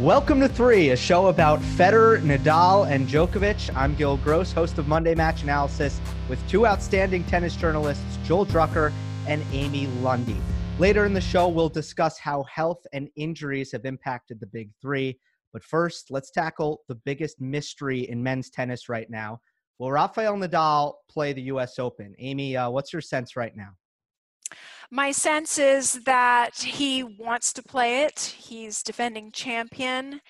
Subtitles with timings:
[0.00, 3.74] Welcome to Three, a show about Federer, Nadal, and Djokovic.
[3.74, 8.92] I'm Gil Gross, host of Monday Match Analysis, with two outstanding tennis journalists, Joel Drucker
[9.26, 10.36] and Amy Lundy.
[10.78, 15.18] Later in the show, we'll discuss how health and injuries have impacted the Big Three.
[15.54, 19.40] But first, let's tackle the biggest mystery in men's tennis right now.
[19.78, 21.78] Will Rafael Nadal play the U.S.
[21.78, 22.14] Open?
[22.18, 23.70] Amy, uh, what's your sense right now?
[24.90, 28.20] My sense is that he wants to play it.
[28.38, 30.20] He's defending champion,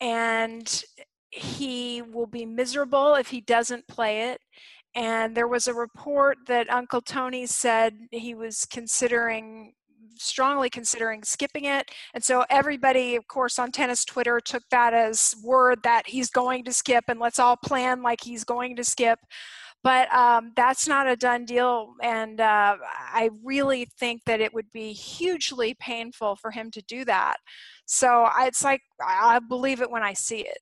[0.00, 0.84] and
[1.30, 4.40] he will be miserable if he doesn't play it.
[4.94, 9.72] And there was a report that Uncle Tony said he was considering
[10.18, 11.90] strongly considering skipping it.
[12.14, 16.64] And so everybody, of course, on tennis Twitter took that as word that he's going
[16.64, 19.18] to skip and let's all plan like he's going to skip
[19.82, 22.76] but um, that's not a done deal and uh,
[23.12, 27.36] i really think that it would be hugely painful for him to do that.
[27.86, 30.58] So it's like i believe it when i see it.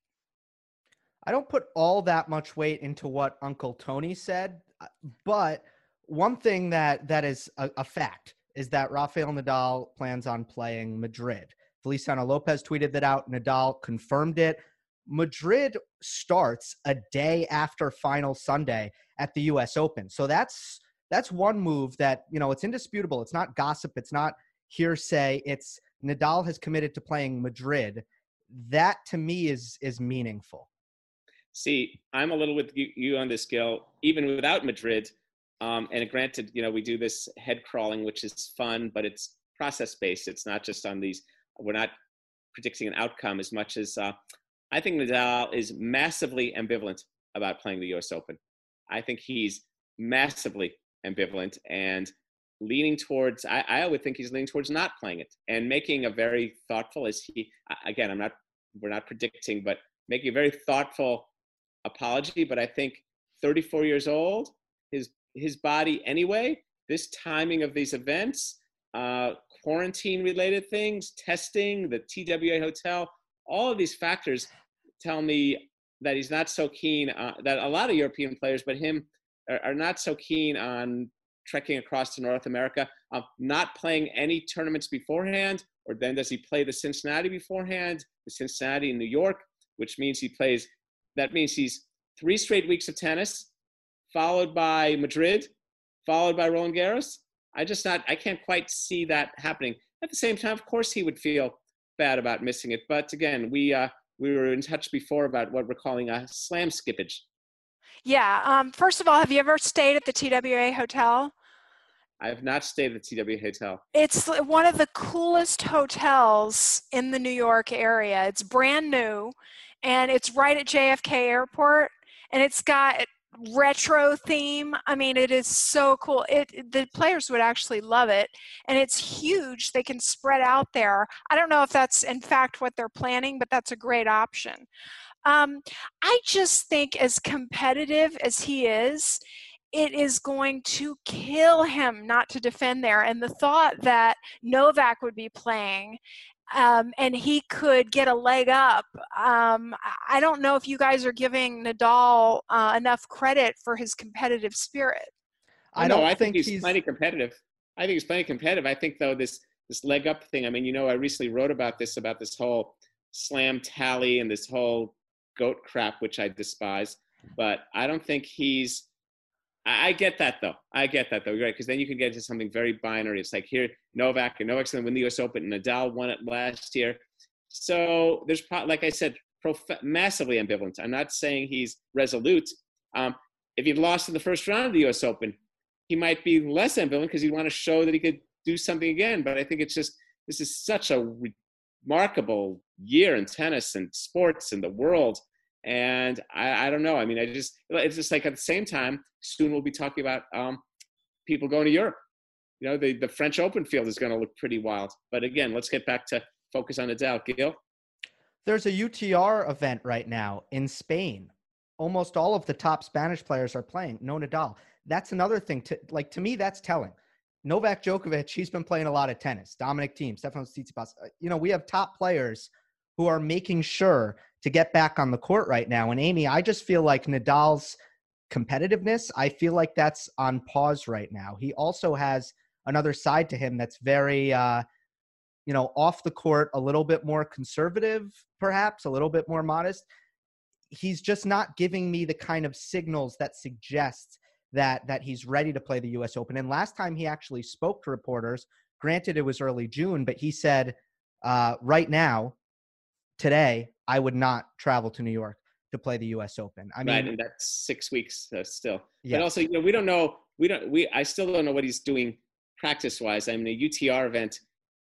[1.26, 4.86] I don't put all that much weight into what uncle tony said uh,
[5.24, 5.62] but
[6.06, 11.00] one thing that that is a, a fact is that rafael nadal plans on playing
[11.00, 11.54] madrid.
[11.82, 13.30] Feliciano lopez tweeted that out.
[13.30, 14.58] Nadal confirmed it
[15.10, 20.08] Madrid starts a day after final Sunday at the US Open.
[20.08, 20.80] So that's
[21.10, 23.20] that's one move that, you know, it's indisputable.
[23.20, 24.34] It's not gossip, it's not
[24.68, 25.42] hearsay.
[25.44, 28.04] It's Nadal has committed to playing Madrid.
[28.68, 30.68] That to me is is meaningful.
[31.52, 33.86] See, I'm a little with you, you on this, Gil.
[34.02, 35.10] Even without Madrid,
[35.60, 39.36] um, and granted, you know, we do this head crawling, which is fun, but it's
[39.56, 40.28] process based.
[40.28, 41.22] It's not just on these.
[41.58, 41.90] We're not
[42.54, 44.12] predicting an outcome as much as uh,
[44.72, 47.02] I think Nadal is massively ambivalent
[47.34, 48.12] about playing the U.S.
[48.12, 48.38] Open.
[48.90, 49.62] I think he's
[49.98, 50.72] massively
[51.06, 52.10] ambivalent and
[52.60, 53.44] leaning towards.
[53.44, 57.06] I, I would think he's leaning towards not playing it and making a very thoughtful.
[57.06, 57.50] As he
[57.86, 58.32] again, I'm not.
[58.80, 61.28] We're not predicting, but making a very thoughtful
[61.84, 62.44] apology.
[62.44, 62.94] But I think
[63.42, 64.50] 34 years old,
[64.92, 66.60] his his body anyway.
[66.88, 68.60] This timing of these events,
[68.94, 73.08] uh, quarantine related things, testing, the TWA hotel,
[73.46, 74.48] all of these factors
[75.00, 77.12] tell me that he's not so keen
[77.44, 79.04] that a lot of European players, but him,
[79.50, 81.10] are, are, not so keen on
[81.46, 82.88] trekking across to North America,
[83.38, 88.90] not playing any tournaments beforehand, or then does he play the Cincinnati beforehand, the Cincinnati
[88.90, 89.42] in New York,
[89.76, 90.66] which means he plays.
[91.16, 91.86] That means he's
[92.18, 93.50] three straight weeks of tennis,
[94.12, 95.46] followed by Madrid,
[96.06, 97.16] followed by Roland Garros.
[97.56, 98.04] I just not.
[98.08, 99.74] I can't quite see that happening.
[100.02, 101.58] At the same time, of course, he would feel
[101.98, 102.80] bad about missing it.
[102.88, 103.88] But again, we uh,
[104.20, 107.20] we were in touch before about what we're calling a slam skippage.
[108.04, 108.42] Yeah.
[108.44, 111.32] Um, first of all, have you ever stayed at the TWA hotel?
[112.20, 113.82] I have not stayed at the TWA hotel.
[113.94, 118.26] It's one of the coolest hotels in the New York area.
[118.26, 119.32] It's brand new,
[119.82, 121.90] and it's right at JFK Airport,
[122.30, 123.06] and it's got
[123.54, 124.74] retro theme.
[124.86, 126.24] I mean, it is so cool.
[126.28, 128.28] It the players would actually love it,
[128.68, 129.72] and it's huge.
[129.72, 131.06] They can spread out there.
[131.30, 134.66] I don't know if that's in fact what they're planning, but that's a great option.
[135.26, 135.60] Um,
[136.02, 139.20] I just think as competitive as he is,
[139.72, 143.02] it is going to kill him not to defend there.
[143.02, 145.98] And the thought that Novak would be playing
[146.54, 148.86] um, and he could get a leg up.
[149.16, 149.74] Um,
[150.08, 154.54] I don't know if you guys are giving Nadal uh, enough credit for his competitive
[154.54, 155.08] spirit.
[155.74, 156.02] I don't.
[156.02, 157.32] I think, think he's, he's, plenty competitive.
[157.76, 158.66] I think he's plenty competitive.
[158.66, 160.46] I think though this this leg up thing.
[160.46, 162.74] I mean, you know, I recently wrote about this about this whole
[163.12, 164.94] slam tally and this whole
[165.38, 166.96] goat crap, which I despise.
[167.36, 168.88] But I don't think he's
[169.66, 170.54] I get that though.
[170.72, 171.52] I get that though, right?
[171.52, 173.20] Because then you can get into something very binary.
[173.20, 175.18] It's like here, Novak and Novak's going to win the U.S.
[175.18, 176.96] Open, and Nadal won it last year.
[177.48, 180.80] So there's, like I said, prof- massively ambivalent.
[180.80, 182.48] I'm not saying he's resolute.
[182.96, 183.14] Um,
[183.56, 185.04] if he'd lost in the first round of the U.S.
[185.04, 185.34] Open,
[185.88, 188.88] he might be less ambivalent because he'd want to show that he could do something
[188.88, 189.22] again.
[189.22, 189.92] But I think it's just
[190.26, 191.12] this is such a
[191.84, 195.18] remarkable year in tennis and sports and the world
[195.64, 196.96] and I, I don't know.
[196.96, 200.02] I mean, I just it's just like at the same time, soon we'll be talking
[200.02, 200.58] about um,
[201.26, 201.96] people going to Europe.
[202.60, 204.92] You know, the the French Open field is going to look pretty wild.
[205.10, 206.22] But again, let's get back to
[206.52, 207.24] focus on Nadal.
[207.24, 207.54] Gil.
[208.46, 211.30] There's a UTR event right now in Spain.
[211.78, 213.98] Almost all of the top Spanish players are playing.
[214.00, 214.56] No Nadal.
[214.86, 215.62] That's another thing.
[215.62, 216.92] To like to me, that's telling.
[217.42, 219.54] Novak Djokovic, he's been playing a lot of tennis.
[219.54, 220.94] Dominic Thiem, Stefanos Tsitsipas.
[221.02, 222.50] Uh, you know, we have top players
[222.98, 225.90] who are making sure to get back on the court right now.
[225.90, 227.76] And Amy, I just feel like Nadal's
[228.30, 231.36] competitiveness, I feel like that's on pause right now.
[231.40, 232.32] He also has
[232.66, 234.62] another side to him that's very, uh,
[235.46, 239.42] you know, off the court, a little bit more conservative, perhaps a little bit more
[239.42, 239.84] modest.
[240.68, 244.18] He's just not giving me the kind of signals that suggest
[244.52, 246.16] that that he's ready to play the U.S.
[246.16, 246.36] Open.
[246.36, 248.46] And last time he actually spoke to reporters,
[248.80, 250.74] granted it was early June, but he said,
[251.24, 252.34] uh, right now,
[253.20, 255.36] today, I would not travel to New York
[255.72, 256.38] to play the U.S.
[256.38, 256.70] Open.
[256.74, 258.82] I mean, right, and that's six weeks uh, still.
[259.04, 259.18] Yeah.
[259.18, 260.16] But also, you know, we don't know.
[260.38, 260.68] We don't.
[260.70, 260.88] We.
[260.88, 262.16] I still don't know what he's doing
[262.58, 263.28] practice-wise.
[263.28, 264.40] I mean, a UTR event,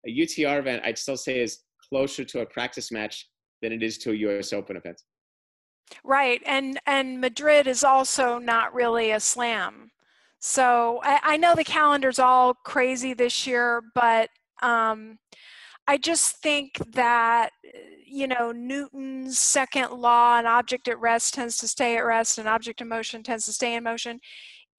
[0.08, 1.60] a UTR event, I'd still say is
[1.90, 3.30] closer to a practice match
[3.62, 4.54] than it is to a U.S.
[4.54, 5.02] Open event.
[6.04, 9.92] Right, and and Madrid is also not really a slam.
[10.40, 14.30] So I, I know the calendar's all crazy this year, but
[14.62, 15.20] um,
[15.88, 17.50] I just think that
[18.06, 22.48] you know Newton's second law, an object at rest tends to stay at rest, an
[22.48, 24.20] object in motion tends to stay in motion.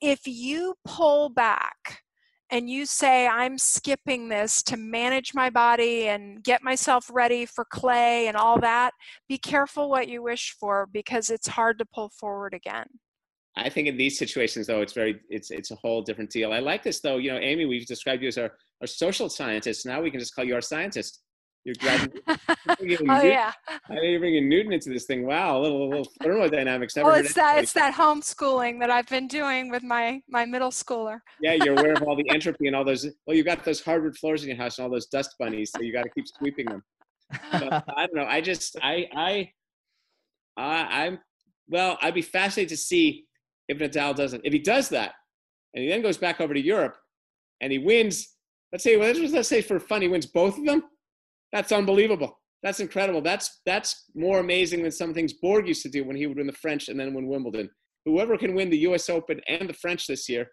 [0.00, 2.02] If you pull back
[2.50, 7.64] and you say, I'm skipping this to manage my body and get myself ready for
[7.64, 8.92] clay and all that,
[9.28, 12.86] be careful what you wish for because it's hard to pull forward again.
[13.56, 16.52] I think in these situations, though, it's very it's it's a whole different deal.
[16.52, 17.18] I like this, though.
[17.18, 19.86] You know, Amy, we've described you as our, our social scientist.
[19.86, 21.24] Now we can just call you our scientist.
[21.64, 22.20] You're graduating.
[23.08, 23.50] oh yeah.
[23.88, 25.26] You're bringing Newton into this thing.
[25.26, 26.94] Wow, a little, a little thermodynamics.
[26.94, 30.70] Never well, it's that it's that homeschooling that I've been doing with my my middle
[30.70, 31.20] schooler.
[31.40, 33.06] yeah, you're aware of all the entropy and all those.
[33.26, 35.80] Well, you got those hardwood floors in your house and all those dust bunnies, so
[35.80, 36.82] you got to keep sweeping them.
[37.50, 38.26] But, I don't know.
[38.26, 39.50] I just I I
[40.58, 41.18] I I'm
[41.68, 41.96] well.
[42.02, 43.24] I'd be fascinated to see
[43.70, 44.42] if Nadal doesn't.
[44.44, 45.12] If he does that,
[45.72, 46.96] and he then goes back over to Europe,
[47.62, 48.33] and he wins.
[48.74, 50.82] Let's say, well, let's, let's say for fun, he wins both of them
[51.54, 52.40] that's unbelievable.
[52.64, 53.22] That's incredible.
[53.22, 56.48] That's that's more amazing than some things Borg used to do when he would win
[56.48, 57.70] the French and then win Wimbledon.
[58.04, 59.08] Whoever can win the U.S.
[59.08, 60.48] Open and the French this year,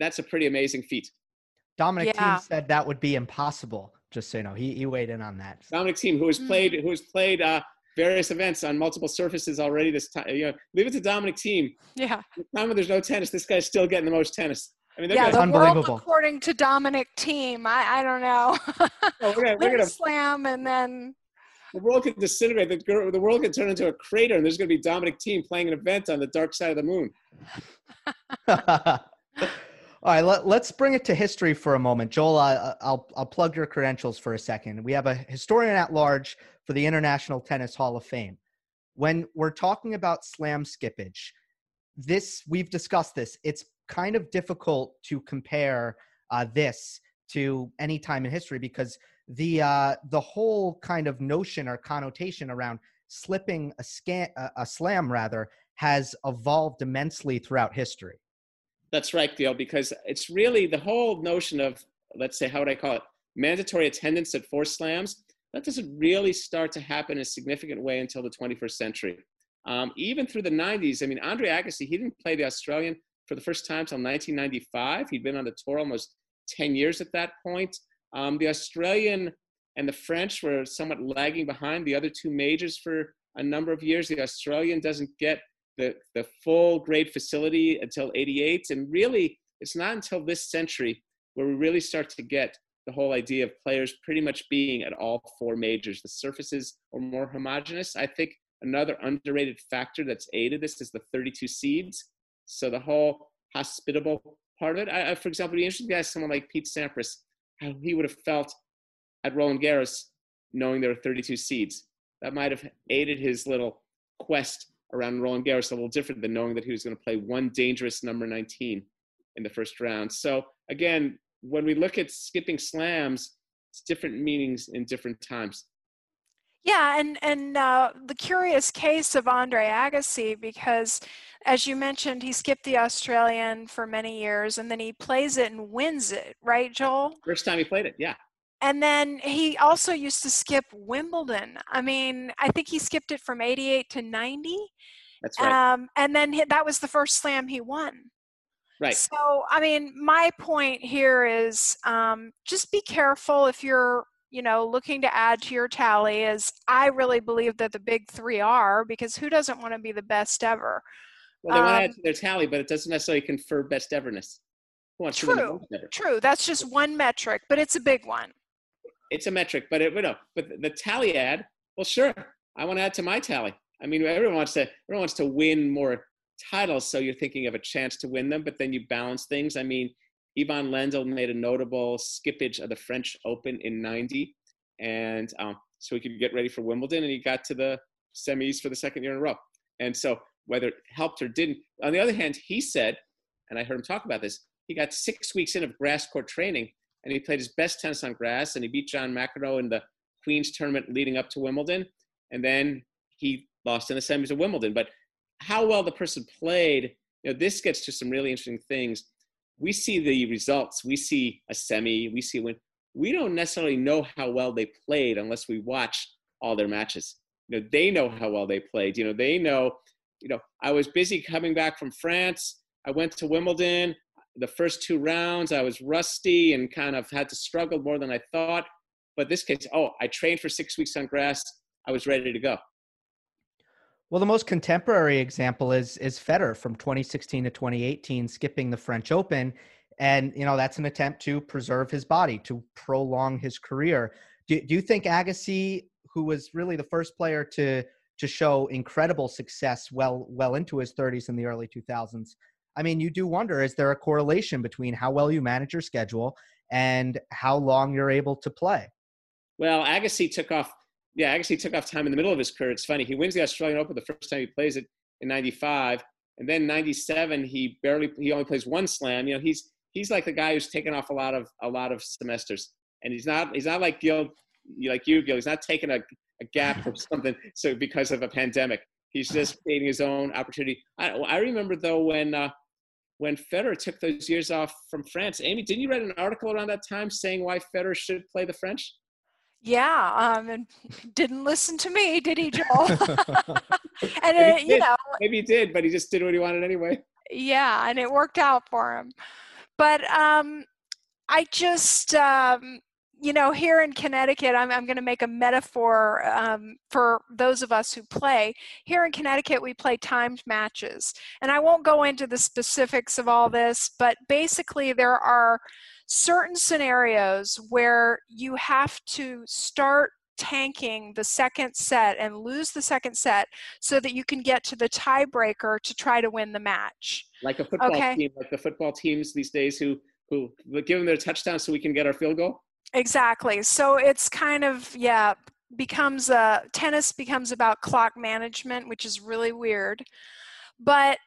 [0.00, 1.08] that's a pretty amazing feat.
[1.78, 2.38] Dominic yeah.
[2.38, 3.94] Thiem said that would be impossible.
[4.10, 5.62] Just so you know, he he weighed in on that.
[5.70, 6.48] Dominic Thiem, who has mm.
[6.48, 7.60] played who has played uh,
[7.96, 10.24] various events on multiple surfaces already this time.
[10.28, 11.72] You know, leave it to Dominic Thiem.
[11.94, 12.20] Yeah.
[12.36, 14.72] The time when there's no tennis, this guy's still getting the most tennis.
[14.98, 17.64] I mean, yeah, the world according to Dominic Thiem.
[17.64, 18.58] I, I don't know.
[19.22, 21.14] oh, we're gonna, we're gonna slam and then
[21.72, 22.68] the world could disintegrate.
[22.68, 25.46] The, the world could turn into a crater, and there's going to be Dominic Thiem
[25.46, 27.10] playing an event on the dark side of the moon.
[30.02, 32.10] All right, let, us bring it to history for a moment.
[32.10, 34.82] Joel, I, I'll, I'll plug your credentials for a second.
[34.82, 38.38] We have a historian at large for the International Tennis Hall of Fame.
[38.94, 41.32] When we're talking about slam skippage,
[41.96, 43.36] this we've discussed this.
[43.44, 45.96] It's kind of difficult to compare
[46.30, 47.00] uh, this
[47.32, 48.96] to any time in history because
[49.28, 52.78] the uh, the whole kind of notion or connotation around
[53.08, 58.18] slipping a, scan, a slam rather has evolved immensely throughout history.
[58.92, 61.84] That's right, Theo, because it's really the whole notion of
[62.16, 63.02] let's say how would I call it
[63.36, 65.24] mandatory attendance at four slams.
[65.52, 69.18] That doesn't really start to happen in a significant way until the 21st century.
[69.66, 72.96] Um, even through the 90s, I mean, Andre Agassi, he didn't play the Australian
[73.30, 75.08] for the first time until 1995.
[75.08, 76.16] He'd been on the tour almost
[76.48, 77.76] 10 years at that point.
[78.12, 79.32] Um, the Australian
[79.76, 83.84] and the French were somewhat lagging behind the other two majors for a number of
[83.84, 84.08] years.
[84.08, 85.42] The Australian doesn't get
[85.78, 88.66] the, the full grade facility until 88.
[88.70, 91.00] And really, it's not until this century
[91.34, 94.92] where we really start to get the whole idea of players pretty much being at
[94.94, 96.02] all four majors.
[96.02, 97.94] The surfaces are more homogenous.
[97.94, 98.32] I think
[98.62, 102.06] another underrated factor that's aided this is the 32 seeds.
[102.50, 104.90] So the whole hospitable part of it.
[104.90, 107.16] I, I, for example, it'd be interesting to ask someone like Pete Sampras
[107.60, 108.54] how he would have felt
[109.24, 110.04] at Roland Garros
[110.52, 111.86] knowing there were 32 seeds.
[112.22, 113.82] That might have aided his little
[114.18, 117.16] quest around Roland Garros a little different than knowing that he was going to play
[117.16, 118.82] one dangerous number 19
[119.36, 120.12] in the first round.
[120.12, 123.36] So again, when we look at skipping slams,
[123.70, 125.66] it's different meanings in different times.
[126.64, 131.00] Yeah, and and uh, the curious case of Andre Agassi because,
[131.46, 135.50] as you mentioned, he skipped the Australian for many years, and then he plays it
[135.50, 137.14] and wins it, right, Joel?
[137.24, 138.14] First time he played it, yeah.
[138.60, 141.56] And then he also used to skip Wimbledon.
[141.72, 144.56] I mean, I think he skipped it from '88 to '90.
[145.22, 145.72] That's right.
[145.72, 148.10] Um, and then he, that was the first slam he won.
[148.80, 148.96] Right.
[148.96, 154.66] So, I mean, my point here is um, just be careful if you're you know,
[154.66, 158.84] looking to add to your tally is I really believe that the big three are
[158.84, 160.82] because who doesn't want to be the best ever?
[161.42, 163.92] Well, they um, want to add to their tally, but it doesn't necessarily confer best
[163.92, 164.40] everness.
[165.12, 165.60] True,
[165.90, 166.20] true.
[166.20, 168.32] That's just one metric, but it's a big one.
[169.10, 171.46] It's a metric, but it, you know, but the tally ad.
[171.76, 172.14] Well, sure,
[172.56, 173.54] I want to add to my tally.
[173.82, 176.04] I mean, everyone wants to everyone wants to win more
[176.50, 179.56] titles, so you're thinking of a chance to win them, but then you balance things.
[179.56, 179.90] I mean,
[180.38, 184.34] Ivan Lendl made a notable skippage of the French Open in 90.
[184.78, 187.78] And um, so he could get ready for Wimbledon, and he got to the
[188.14, 189.34] semis for the second year in a row.
[189.80, 192.96] And so whether it helped or didn't, on the other hand, he said,
[193.50, 196.28] and I heard him talk about this, he got six weeks in of grass court
[196.28, 196.68] training,
[197.04, 199.82] and he played his best tennis on grass, and he beat John McEnroe in the
[200.22, 201.86] Queen's tournament leading up to Wimbledon.
[202.30, 202.82] And then
[203.16, 204.72] he lost in the semis of Wimbledon.
[204.72, 204.88] But
[205.40, 209.04] how well the person played, you know, this gets to some really interesting things.
[209.60, 210.84] We see the results.
[210.84, 212.08] We see a semi.
[212.08, 212.56] We see a win.
[212.94, 216.08] We don't necessarily know how well they played unless we watch
[216.40, 217.16] all their matches.
[217.48, 218.96] You know, they know how well they played.
[218.96, 219.72] You know, they know.
[220.20, 222.60] You know, I was busy coming back from France.
[222.86, 223.94] I went to Wimbledon.
[224.36, 228.10] The first two rounds, I was rusty and kind of had to struggle more than
[228.10, 228.66] I thought.
[229.16, 231.42] But this case, oh, I trained for six weeks on grass.
[231.86, 232.56] I was ready to go.
[234.10, 239.12] Well, the most contemporary example is is Federer from 2016 to 2018, skipping the French
[239.12, 239.52] Open,
[240.00, 244.12] and you know that's an attempt to preserve his body, to prolong his career.
[244.48, 247.84] Do, do you think Agassi, who was really the first player to
[248.18, 252.30] to show incredible success well well into his 30s in the early 2000s,
[252.76, 255.82] I mean, you do wonder: is there a correlation between how well you manage your
[255.82, 256.36] schedule
[256.72, 258.88] and how long you're able to play?
[259.56, 260.72] Well, Agassi took off
[261.14, 262.70] yeah, actually took off time in the middle of his career.
[262.70, 263.04] It's funny.
[263.04, 264.86] He wins the Australian Open the first time he plays it
[265.20, 266.02] in '95,
[266.38, 269.26] and then '97 he barely he only plays one slam.
[269.26, 271.92] You know, he's he's like the guy who's taken off a lot of a lot
[271.92, 274.28] of semesters, and he's not he's not like Gil,
[274.86, 275.36] like you, Gil.
[275.36, 278.80] He's not taking a, a gap or something so because of a pandemic.
[279.10, 280.80] He's just creating his own opportunity.
[280.98, 282.50] I, I remember though when uh,
[283.20, 285.42] when Federer took those years off from France.
[285.44, 288.52] Amy, didn't you write an article around that time saying why Federer should play the
[288.54, 288.94] French?
[289.62, 290.66] Yeah, um, and
[291.14, 292.64] didn't listen to me, did he, Joel?
[292.88, 297.02] and it, you know, maybe he did, but he just did what he wanted anyway.
[297.30, 299.12] Yeah, and it worked out for him.
[299.76, 300.64] But um,
[301.28, 302.80] I just, um,
[303.22, 307.62] you know, here in Connecticut, I'm, I'm going to make a metaphor um, for those
[307.62, 308.54] of us who play.
[308.84, 311.12] Here in Connecticut, we play timed matches.
[311.42, 315.60] And I won't go into the specifics of all this, but basically, there are
[316.10, 323.16] certain scenarios where you have to start tanking the second set and lose the second
[323.16, 323.46] set
[323.80, 327.26] so that you can get to the tiebreaker to try to win the match.
[327.44, 328.16] Like a football okay.
[328.16, 330.52] team, like the football teams these days who who
[330.82, 332.62] give them their touchdown so we can get our field goal.
[332.92, 333.62] Exactly.
[333.62, 335.34] So it's kind of yeah
[335.76, 340.02] becomes a tennis becomes about clock management, which is really weird.
[340.80, 341.18] But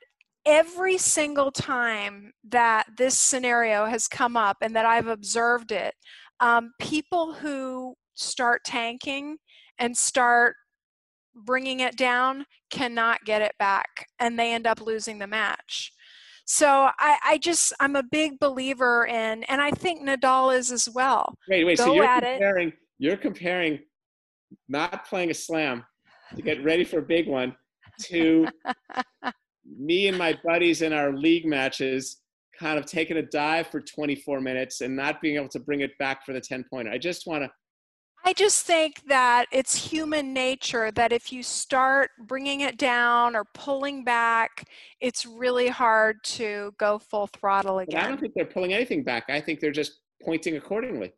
[0.46, 5.94] every single time that this scenario has come up and that I've observed it,
[6.40, 9.38] um, people who start tanking
[9.80, 10.56] and start
[11.36, 15.92] bringing it down cannot get it back and they end up losing the match.
[16.46, 20.90] So I, I just I'm a big believer in, and I think Nadal is as
[20.94, 21.34] well.
[21.48, 21.78] Wait, wait.
[21.78, 22.74] Go so you're comparing it.
[23.00, 23.80] you're comparing
[24.68, 25.86] not playing a slam
[26.36, 27.56] to get ready for a big one
[28.02, 28.46] to
[29.66, 32.22] me and my buddies in our league matches
[32.58, 35.98] kind of taking a dive for 24 minutes and not being able to bring it
[35.98, 36.92] back for the 10 pointer.
[36.92, 37.50] I just want to.
[38.26, 43.44] I just think that it's human nature that if you start bringing it down or
[43.54, 44.70] pulling back,
[45.02, 48.00] it's really hard to go full throttle again.
[48.00, 49.26] But I don't think they're pulling anything back.
[49.28, 51.12] I think they're just pointing accordingly.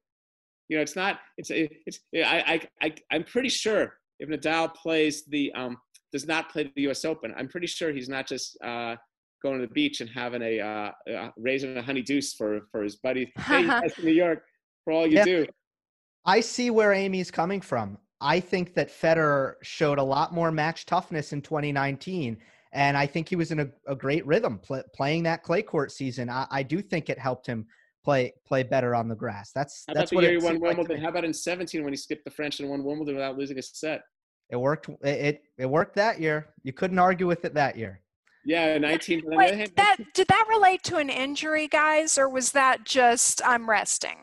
[0.68, 1.20] You know, it's not.
[1.38, 1.52] It's.
[1.52, 2.00] It's.
[2.16, 2.68] I.
[2.82, 2.88] I.
[2.88, 5.78] I I'm pretty sure if Nadal plays the um
[6.16, 7.04] does not play the U.S.
[7.04, 7.34] Open.
[7.38, 8.96] I'm pretty sure he's not just uh,
[9.44, 12.84] going to the beach and having a uh, uh, raising a honey deuce for for
[12.84, 14.44] his buddy hey, in New York
[14.86, 15.46] for all you do.
[16.26, 17.98] I see where Amy's coming from.
[18.22, 22.38] I think that Federer showed a lot more match toughness in 2019,
[22.72, 25.92] and I think he was in a, a great rhythm pl- playing that clay court
[25.92, 26.30] season.
[26.30, 27.68] I, I, do think it helped him
[28.06, 29.52] play play better on the grass.
[29.54, 30.96] That's How that's about what the year he won Wimbledon.
[30.96, 33.60] Like How about in 17 when he skipped the French and won Wimbledon without losing
[33.60, 34.02] a set?
[34.50, 34.90] It worked.
[35.02, 36.50] It it worked that year.
[36.64, 38.02] You couldn't argue with it that year.
[38.46, 39.24] Yeah, 19.
[39.26, 44.18] Wait, that did that relate to an injury, guys, or was that just I'm resting?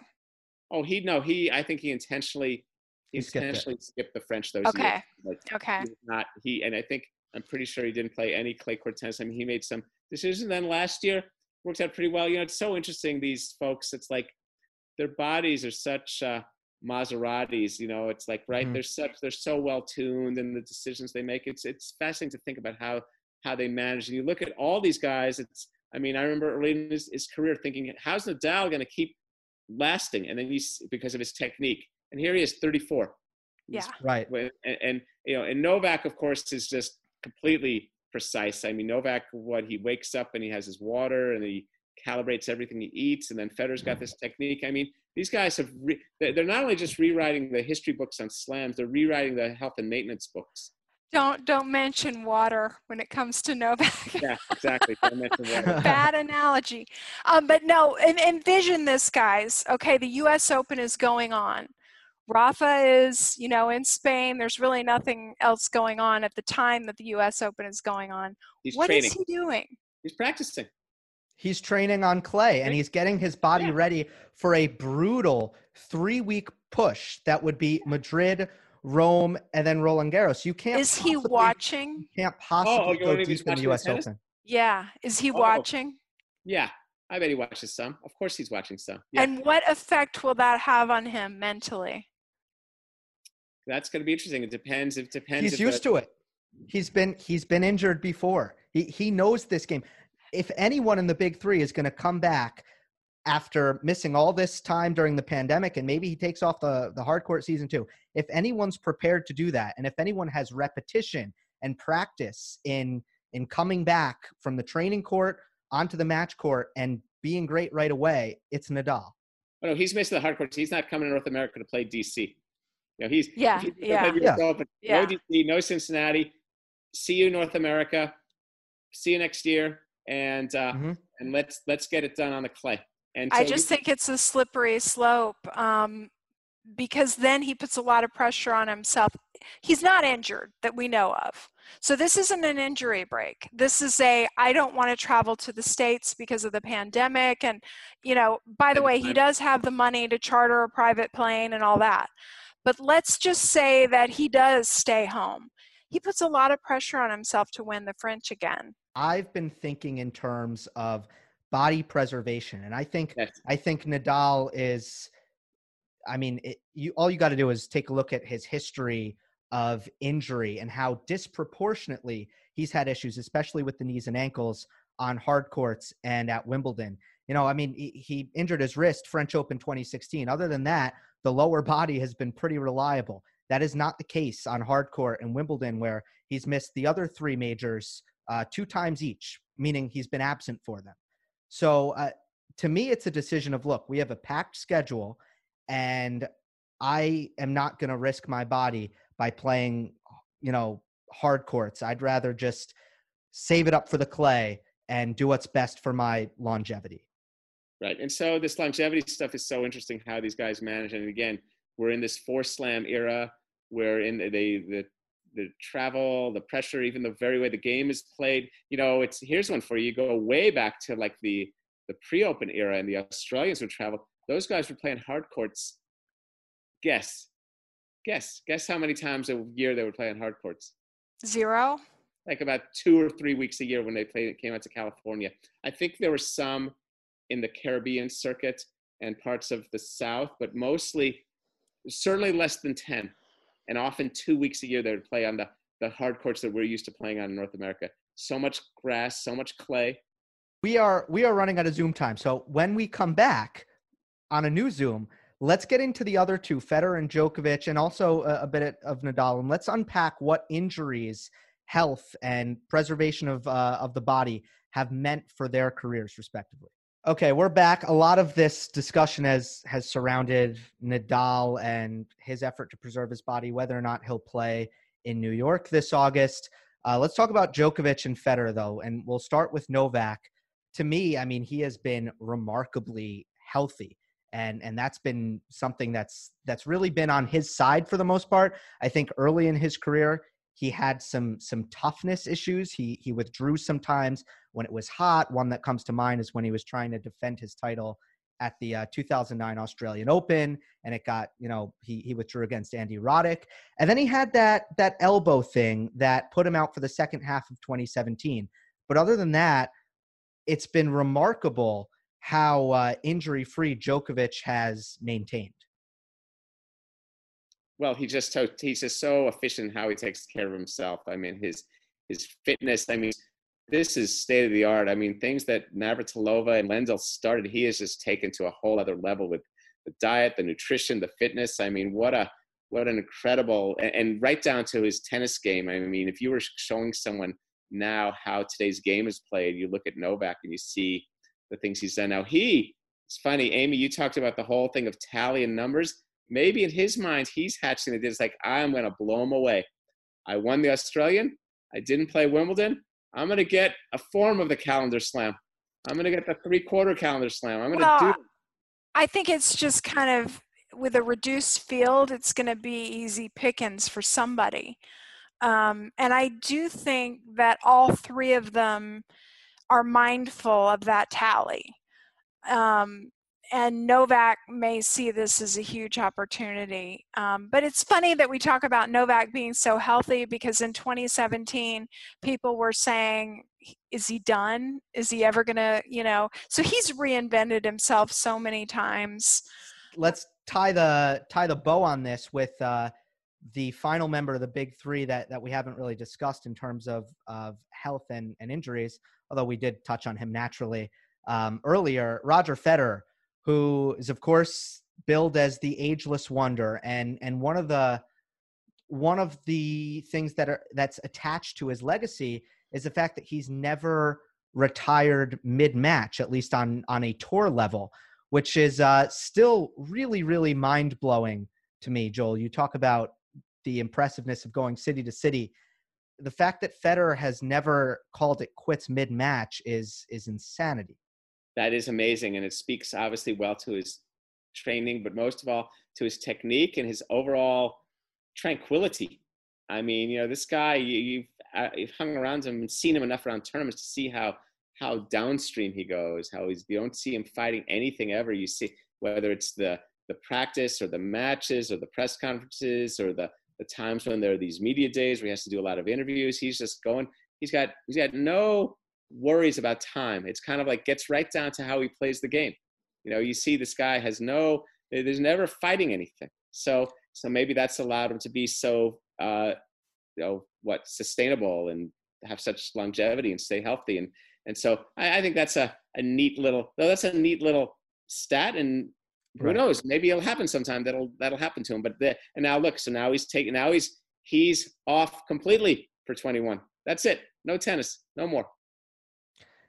[0.71, 1.51] Oh, he no, he.
[1.51, 2.65] I think he intentionally
[3.11, 3.83] he, he skipped intentionally it.
[3.83, 5.03] skipped the French those okay.
[5.25, 5.39] years.
[5.53, 5.85] okay.
[6.05, 9.21] Not he, and I think I'm pretty sure he didn't play any clay court tennis.
[9.21, 10.49] I mean, he made some decisions.
[10.49, 11.25] Then last year
[11.65, 12.29] worked out pretty well.
[12.29, 13.21] You know, it's so interesting.
[13.21, 14.31] These folks, it's like
[14.99, 16.23] their bodies are such.
[16.23, 16.43] Uh,
[16.87, 17.79] Maseratis.
[17.79, 18.65] You know, it's like right.
[18.65, 18.73] Mm-hmm.
[18.73, 21.43] They're such they're so well tuned in the decisions they make.
[21.47, 23.03] It's it's fascinating to think about how
[23.45, 24.09] how they manage.
[24.09, 25.39] And you look at all these guys.
[25.39, 28.87] It's I mean, I remember early in his, his career thinking, how's Nadal going to
[28.87, 29.15] keep
[29.69, 30.29] lasting?
[30.29, 31.87] And then he's because of his technique.
[32.13, 33.13] And here he is, 34.
[33.69, 33.83] Yeah.
[34.03, 34.27] right.
[34.31, 34.51] And,
[34.83, 38.65] and you know, and Novak, of course, is just completely precise.
[38.65, 41.67] I mean, Novak, what he wakes up and he has his water and he
[42.07, 44.65] calibrates everything he eats, and then Federer's got this technique.
[44.67, 48.31] I mean, these guys have re- they're not only just rewriting the history books on
[48.31, 50.73] slams, they're rewriting the health and maintenance books.
[51.13, 54.15] Don't don't mention water when it comes to Novak.
[54.23, 54.97] yeah, exactly.
[55.03, 55.81] Don't mention water.
[55.85, 56.87] Bad analogy.
[57.27, 59.63] Um, but no, and, envision this, guys.
[59.69, 60.51] Okay, the U.S.
[60.51, 61.67] Open is going on.
[62.29, 64.39] Rafa is, you know, in Spain.
[64.39, 67.43] There's really nothing else going on at the time that the U.S.
[67.43, 68.35] Open is going on.
[68.63, 69.05] He's What training.
[69.05, 69.67] is he doing?
[70.03, 70.67] He's practicing.
[71.43, 73.73] He's training on clay and he's getting his body Yeah.
[73.75, 78.49] ready for a brutal three week push that would be Madrid,
[78.85, 80.45] Rome, and then Roland Garros.
[80.45, 80.81] You can't.
[80.81, 82.07] Is he watching?
[82.15, 83.83] You can't possibly oh, oh, you go wonder if deep in the watching the U.S.
[83.83, 84.07] tennis?
[84.07, 84.19] Open.
[84.45, 84.87] Yeah.
[85.03, 85.41] Is he oh, oh.
[85.41, 85.97] watching?
[86.45, 86.69] Yeah,
[87.11, 87.99] I bet he watches some.
[88.05, 89.03] Of course, he's watching some.
[89.11, 92.09] Yeah, And what effect will that have on him mentally?
[93.67, 94.45] that's going to be interesting.
[94.45, 94.97] It depends.
[94.97, 95.43] It depends.
[95.43, 96.11] He's if used the, to it.
[96.69, 98.55] He's been he's been injured before.
[98.71, 99.83] He he knows this game.
[100.33, 102.65] If anyone in the big three is going to come back
[103.27, 107.05] after missing all this time during the pandemic, and maybe he takes off the the
[107.05, 107.87] hard court season too.
[108.15, 113.47] If anyone's prepared to do that, and if anyone has repetition and practice in in
[113.47, 115.39] coming back from the training court
[115.71, 119.11] onto the match court and being great right away, it's Nadal.
[119.63, 120.57] Oh, no, he's missing the hard courts.
[120.57, 122.35] He's not coming to North America to play DC.
[122.99, 124.13] You know, he's Yeah, he's yeah.
[124.21, 124.37] Yeah.
[124.41, 124.67] Open.
[124.83, 125.03] Yeah.
[125.03, 126.33] No DC, no Cincinnati.
[126.95, 128.13] See you North America.
[128.93, 130.97] See you next year, and uh, Mhm.
[131.21, 132.81] and let's let's get it done on the clay.
[133.15, 136.09] And I just you- think it's a slippery slope um,
[136.77, 139.13] because then he puts a lot of pressure on himself.
[139.63, 141.49] He's not injured that we know of.
[141.81, 143.49] So this isn't an injury break.
[143.53, 147.45] This is a I don't want to travel to the states because of the pandemic
[147.45, 147.63] and
[148.03, 151.53] you know, by the way, he does have the money to charter a private plane
[151.53, 152.09] and all that.
[152.65, 155.49] But let's just say that he does stay home.
[155.89, 158.75] He puts a lot of pressure on himself to win the French again.
[158.95, 161.09] I've been thinking in terms of
[161.51, 163.41] body preservation, and I think Yes.
[163.47, 165.11] I think Nadal is.
[166.07, 168.45] I mean, it, you all you got to do is take a look at his
[168.45, 169.17] history
[169.53, 174.67] of injury and how disproportionately he's had issues, especially with the knees and ankles
[174.99, 176.97] on hard courts and at Wimbledon.
[177.29, 180.29] You know, I mean, he, he injured his wrist French Open 2016.
[180.29, 183.23] Other than that, the lower body has been pretty reliable.
[183.49, 187.07] That is not the case on hard court and Wimbledon, where he's missed the other
[187.07, 190.95] three majors uh, two times each, meaning he's been absent for them.
[191.51, 192.11] So uh,
[192.57, 195.19] to me, it's a decision of look, we have a packed schedule,
[195.69, 196.27] and
[196.81, 199.93] I am not going to risk my body by playing,
[200.41, 201.83] you know, hard courts.
[201.83, 202.73] I'd rather just
[203.33, 207.05] save it up for the clay and do what's best for my longevity.
[207.83, 208.01] Right.
[208.01, 210.95] And so this longevity stuff is so interesting how these guys manage.
[210.95, 211.39] And again,
[211.77, 213.31] we're in this four slam era
[213.69, 214.85] where in the, the,
[215.35, 219.21] the, travel, the pressure, even the very way the game is played, you know, it's
[219.21, 219.87] here's one for you.
[219.87, 221.51] You go way back to like the,
[221.89, 224.07] the pre-open era and the Australians would travel.
[224.29, 225.79] Those guys were playing hard courts.
[226.83, 227.29] Guess,
[228.05, 230.73] guess, guess how many times a year they were playing hard courts?
[231.25, 231.79] Zero?
[232.27, 235.31] like about two or three weeks a year when they played came out to California.
[235.65, 236.73] I think there were some
[237.31, 238.63] in the Caribbean circuit
[239.01, 241.25] and parts of the South, but mostly
[241.89, 243.11] certainly less than 10.
[243.69, 245.49] And often two weeks a year they would play on the,
[245.81, 247.89] the hard courts that we're used to playing on in North America.
[248.15, 249.99] So much grass, so much clay.
[250.63, 252.17] We are we are running out of Zoom time.
[252.17, 253.67] So when we come back
[254.31, 255.09] on a new Zoom,
[255.41, 259.03] let's get into the other two, Federer and Djokovic, and also a, a bit of
[259.03, 261.31] Nadal, and let's unpack what injuries,
[261.67, 266.71] health, and preservation of uh, of the body have meant for their careers, respectively.
[267.05, 267.89] Okay, we're back.
[267.89, 273.21] A lot of this discussion has has surrounded Nadal and his effort to preserve his
[273.21, 274.71] body, whether or not he'll play
[275.05, 276.49] in New York this August.
[276.85, 280.31] Uh, let's talk about Djokovic and Federer, though, and we'll start with Novak.
[280.75, 283.99] To me, I mean, he has been remarkably healthy,
[284.33, 288.31] and and that's been something that's that's really been on his side for the most
[288.31, 288.55] part.
[288.81, 290.23] I think early in his career,
[290.55, 292.73] he had some some toughness issues.
[292.73, 295.33] He he withdrew sometimes when it was hot.
[295.33, 297.99] One that comes to mind is when he was trying to defend his title
[298.41, 302.75] at the uh, 2009 Australian Open, and it got you know he he withdrew against
[302.75, 303.45] Andy Roddick,
[303.79, 307.21] and then he had that that elbow thing that put him out for the second
[307.21, 308.49] half of 2017.
[308.89, 309.71] But other than that,
[310.47, 311.89] it's been remarkable
[312.21, 315.55] how uh, injury free Djokovic has maintained.
[317.83, 321.01] Well, he just so he's just so efficient how he takes care of himself.
[321.09, 321.65] I mean, his
[322.09, 322.89] his fitness.
[322.89, 323.11] I mean,
[323.67, 324.89] this is state of the art.
[324.89, 328.79] I mean, things that Navratilova and Lendl started, he has just taken to a whole
[328.79, 329.41] other level with
[329.85, 331.59] the diet, the nutrition, the fitness.
[331.59, 332.31] I mean, what a
[332.69, 335.69] what an incredible and, and right down to his tennis game.
[335.69, 337.35] I mean, if you were showing someone
[337.73, 341.05] now how today's game is played, you look at Novak and you see
[341.51, 342.11] the things he's done.
[342.11, 342.77] Now he,
[343.09, 345.97] it's funny, Amy, you talked about the whole thing of tally and numbers.
[346.31, 349.65] Maybe in his mind, he's hatching the It's like I'm going to blow him away.
[350.27, 351.37] I won the Australian.
[351.75, 352.83] I didn't play Wimbledon.
[353.15, 355.35] I'm going to get a form of the calendar slam.
[355.89, 357.61] I'm going to get the three quarter calendar slam.
[357.61, 358.25] I'm going to Well, do.
[358.95, 360.41] I think it's just kind of
[360.75, 364.79] with a reduced field, it's going to be easy pickings for somebody.
[365.41, 369.03] Um, and I do think that all three of them
[369.69, 371.75] are mindful of that tally.
[372.49, 373.11] Um,
[373.53, 377.05] and Novak may see this as a huge opportunity.
[377.19, 381.87] Um, but it's funny that we talk about Novak being so healthy because in 2017,
[382.23, 383.45] people were saying,
[383.91, 384.81] is he done?
[384.95, 386.31] Is he ever going to, you know?
[386.49, 389.43] So he's reinvented himself so many times.
[389.97, 392.91] Let's tie the tie the bow on this with uh,
[393.53, 396.89] the final member of the big three that that we haven't really discussed in terms
[396.89, 398.99] of of health and, and injuries,
[399.31, 400.91] although we did touch on him naturally
[401.29, 402.21] um, earlier.
[402.25, 403.01] Roger Federer,
[403.45, 408.03] who is of course billed as the ageless wonder, and and one of the
[408.89, 413.25] one of the things that are that's attached to his legacy is the fact that
[413.25, 414.21] he's never
[414.55, 417.93] retired mid match, at least on on a tour level,
[418.31, 421.49] which is uh, still really really mind blowing
[421.81, 422.11] to me.
[422.11, 423.15] Joel, you talk about
[423.65, 425.53] the impressiveness of going city to city.
[426.19, 430.99] The fact that Federer has never called it quits mid match is is insanity.
[431.57, 434.01] That is amazing, and it speaks obviously well to his
[434.55, 437.77] training, but most of all to his technique and his overall
[438.37, 439.21] tranquility.
[439.69, 442.97] I mean, you know, this guy you, you've uh, you've hung around him and seen
[442.97, 444.37] him enough around tournaments to see how
[444.79, 446.31] how downstream he goes.
[446.31, 448.33] How he's you don't see him fighting anything ever.
[448.33, 453.13] You see whether it's the the practice or the matches or the press conferences or
[453.13, 455.63] the the times when there are these media days where he has to do a
[455.63, 456.39] lot of interviews.
[456.39, 457.07] He's just going.
[457.41, 458.77] He's got he's got no
[459.15, 460.27] worries about time.
[460.27, 462.55] It's kind of like gets right down to how he plays the game.
[463.05, 464.65] You know, you see this guy has no.
[464.91, 466.29] There's never fighting anything.
[466.51, 469.53] So so maybe that's allowed him to be so uh,
[470.17, 471.91] you know what sustainable and
[472.25, 474.09] have such longevity and stay healthy and
[474.47, 477.77] and so I, I think that's a, a neat little that's a neat little
[478.09, 478.91] stat and
[479.41, 479.57] who Right.
[479.57, 482.79] knows maybe it'll happen sometime that'll that'll happen to him but the, and now look
[482.79, 488.05] so now he's taking now he's he's off completely for 21 that's it no tennis
[488.17, 488.47] no more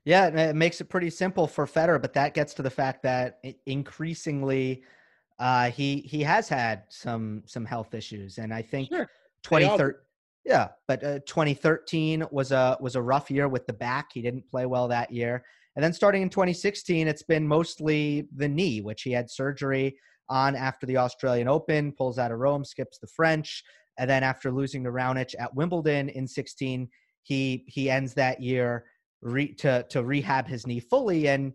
[0.06, 3.42] Yeah, it makes it pretty simple for Federer, but that gets to the fact that
[3.66, 4.84] increasingly
[5.40, 9.10] uh, he he has had some some health issues, and I think Sure.
[9.50, 9.84] They all do.
[9.84, 10.04] 2013
[10.46, 14.48] yeah but uh, 2013 was a was a rough year with the back he didn't
[14.50, 15.44] play well that year
[15.76, 19.98] and then starting in 2016 it's been mostly the knee which he had surgery
[20.30, 23.64] on after the australian open pulls out of rome skips the french
[23.98, 26.90] and then after losing to raonic at wimbledon in 16
[27.24, 28.86] he he ends that year
[29.24, 31.54] re, to to rehab his knee fully and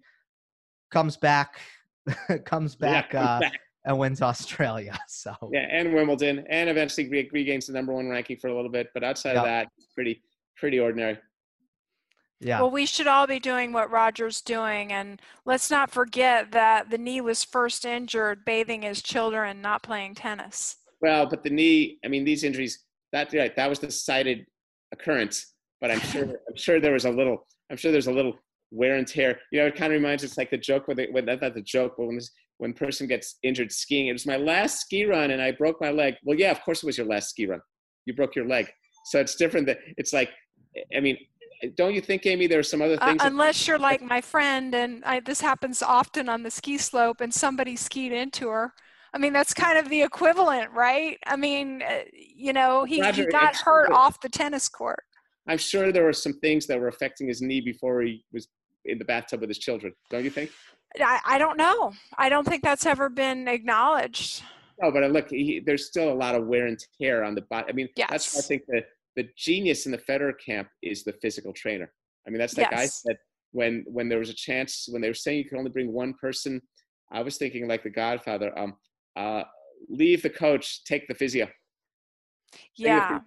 [0.90, 1.59] comes back
[2.44, 3.61] comes back, Yeah, uh, back.
[3.85, 8.38] and wins australia so yeah and wimbledon and eventually re- regains the number one ranking
[8.38, 9.40] for a little bit but outside Yeah.
[9.40, 10.22] of that pretty
[10.57, 11.18] pretty ordinary
[12.40, 14.92] yeah Well, we should all be doing what Roger's doing.
[14.92, 20.14] And let's not forget that the knee was first injured bathing his children, not playing
[20.14, 20.76] tennis.
[21.00, 24.46] Well, but the knee, I mean, these injuries, that right, that was the cited
[24.92, 25.52] occurrence.
[25.80, 28.34] But I'm sure, I'm sure there was a little, I'm sure there's a little
[28.70, 29.38] wear and tear.
[29.52, 31.62] You know, it kind of reminds us like the joke where they, when not the
[31.62, 35.30] joke, but when this, when person gets injured skiing, it was my last ski run
[35.30, 36.14] and I broke my leg.
[36.24, 37.60] Well, yeah, of course it was your last ski run.
[38.06, 38.68] You broke your leg.
[39.06, 40.30] So it's different that it's like,
[40.94, 41.16] I mean,
[41.76, 43.18] don't you think, Amy, there are some other Uh, things?
[43.18, 47.20] that- unless you're like my friend, and I, this happens often on the ski slope,
[47.20, 48.74] and somebody skied into her.
[49.14, 51.18] I mean, that's kind of the equivalent, right?
[51.26, 55.02] I mean, uh, you know, he, Roger, he got hurt off the tennis court.
[55.48, 58.48] I'm sure there were some things that were affecting his knee before he was
[58.84, 59.94] in the bathtub with his children.
[60.11, 60.50] Don't you think?
[61.00, 61.92] I, I don't know.
[62.16, 64.42] I don't think that's ever been acknowledged.
[64.80, 67.42] No, but uh, look, he, there's still a lot of wear and tear on the
[67.42, 67.66] body.
[67.68, 68.84] I mean, that's why I think the
[69.16, 71.90] the genius in the Federer camp is the physical trainer.
[72.26, 73.02] I mean, that's like I Yes.
[73.04, 73.16] said
[73.52, 76.14] when when there was a chance when they were saying you could only bring one
[76.14, 76.61] person.
[77.11, 78.56] I was thinking like the Godfather.
[78.56, 78.76] Um,
[79.16, 79.42] uh,
[79.88, 81.48] leave the coach, take the physio.
[82.76, 83.18] Yeah.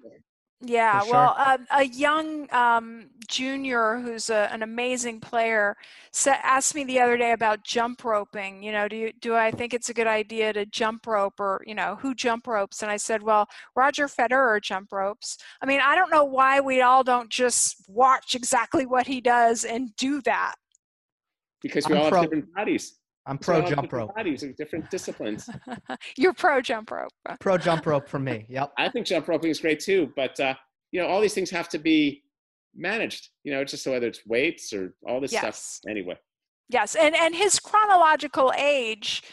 [0.61, 0.73] Physio.
[0.73, 5.75] Yeah, For well, uh, a young um, junior who's a, an amazing player
[6.11, 8.61] sa- asked me the other day about jump roping.
[8.61, 11.63] You know, do you, do I think it's a good idea to jump rope, or
[11.65, 12.81] you know, who jump ropes?
[12.81, 15.37] And I said, well, Roger Federer jump ropes.
[15.61, 19.65] I mean, I don't know why we all don't just watch exactly what he does
[19.65, 20.55] and do that.
[21.61, 23.00] Because we I'm all pro- have different bodies.
[23.27, 25.49] I'm We all pro have jump different rope Bodies with different disciplines.
[26.17, 27.11] You're pro jump rope.
[27.39, 30.55] pro jump rope for me yep I think jump roping is great too, but uh,
[30.91, 32.23] you know, all these things have to be
[32.75, 33.29] managed.
[33.43, 35.79] You know, just so whether it's weights or all this Yes.
[35.81, 35.89] stuff.
[35.91, 36.17] Anyway,
[36.69, 39.23] Yes, and and his chronological age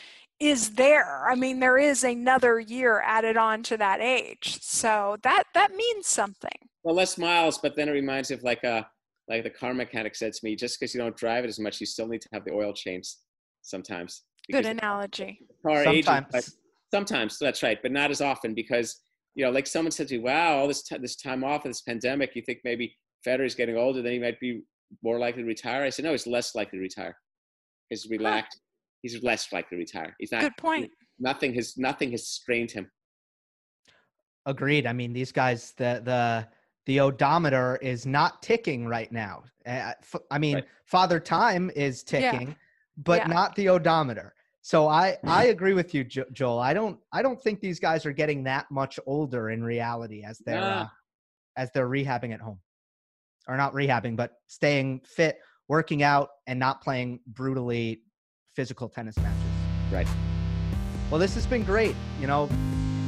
[0.40, 1.28] is there.
[1.28, 6.06] I mean, there is another year added on to that age, so that that means
[6.06, 6.50] something.
[6.84, 8.86] Well, less miles, but then it reminds me of like a
[9.28, 11.80] like the car mechanic said to me, just because you don't drive it as much,
[11.80, 13.16] you still need to have the oil changed
[13.68, 14.22] sometimes.
[14.50, 15.40] Good analogy.
[15.64, 16.26] Car Sometimes.
[16.34, 16.56] ages,
[16.92, 19.00] sometimes that's right, but not as often because
[19.34, 21.70] you know, like someone said to me, "Wow, all this t- this time off of
[21.70, 24.62] this pandemic, you think maybe Federer's getting older, then he might be
[25.02, 27.16] more likely to retire?" I said, "No, he's less likely to retire.
[27.90, 28.58] He's relaxed.
[29.02, 30.16] He's less likely to retire.
[30.18, 30.40] He's not.
[30.40, 30.90] Good point.
[31.20, 32.90] Nothing has nothing has strained him.
[34.46, 34.86] Agreed.
[34.86, 36.48] I mean, these guys, the the
[36.86, 39.44] the odometer is not ticking right now.
[39.66, 40.64] Uh, f- I mean, Right.
[40.86, 42.54] Father Time is Yeah.
[42.98, 43.34] Ticking, but Yeah.
[43.34, 44.34] not the odometer.
[44.62, 46.58] So I I agree with you, jo- Joel.
[46.58, 50.38] I don't I don't think these guys are getting that much older in reality as
[50.44, 50.82] they're Nah.
[50.82, 50.88] uh,
[51.56, 52.60] as they're rehabbing at home,
[53.48, 58.02] or not rehabbing, but staying fit, working out, and not playing brutally
[58.54, 59.42] physical tennis matches.
[59.92, 60.06] Right.
[61.10, 61.96] Well, this has been great.
[62.20, 62.48] You know,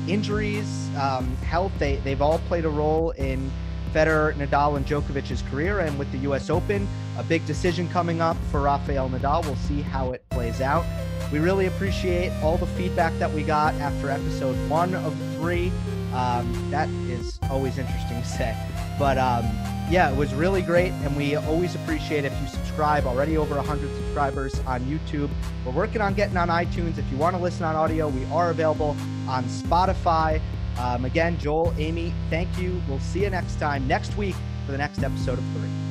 [0.09, 3.51] injuries, um, health, they, they've all played a role in
[3.93, 5.81] Federer, Nadal, and Djokovic's career.
[5.81, 6.51] And with the U.S.
[6.51, 9.45] Open, a big decision coming up for Rafael Nadal.
[9.45, 10.85] We'll see how it plays out.
[11.33, 15.71] We really appreciate all the feedback that we got after episode one of three.
[16.13, 18.57] Um, that is always interesting to say.
[18.99, 19.45] But um,
[19.91, 20.93] yeah, it was really great.
[20.93, 23.07] And we always appreciate if you subscribe.
[23.07, 25.31] Already over 100 subscribers on YouTube.
[25.65, 26.99] We're working on getting on iTunes.
[26.99, 28.97] If you want to listen on audio, we are available
[29.29, 30.41] on Spotify.
[30.81, 32.81] Um, again, Joel, Amy, thank you.
[32.89, 35.90] We'll see you next time, next week, for the next episode of Three.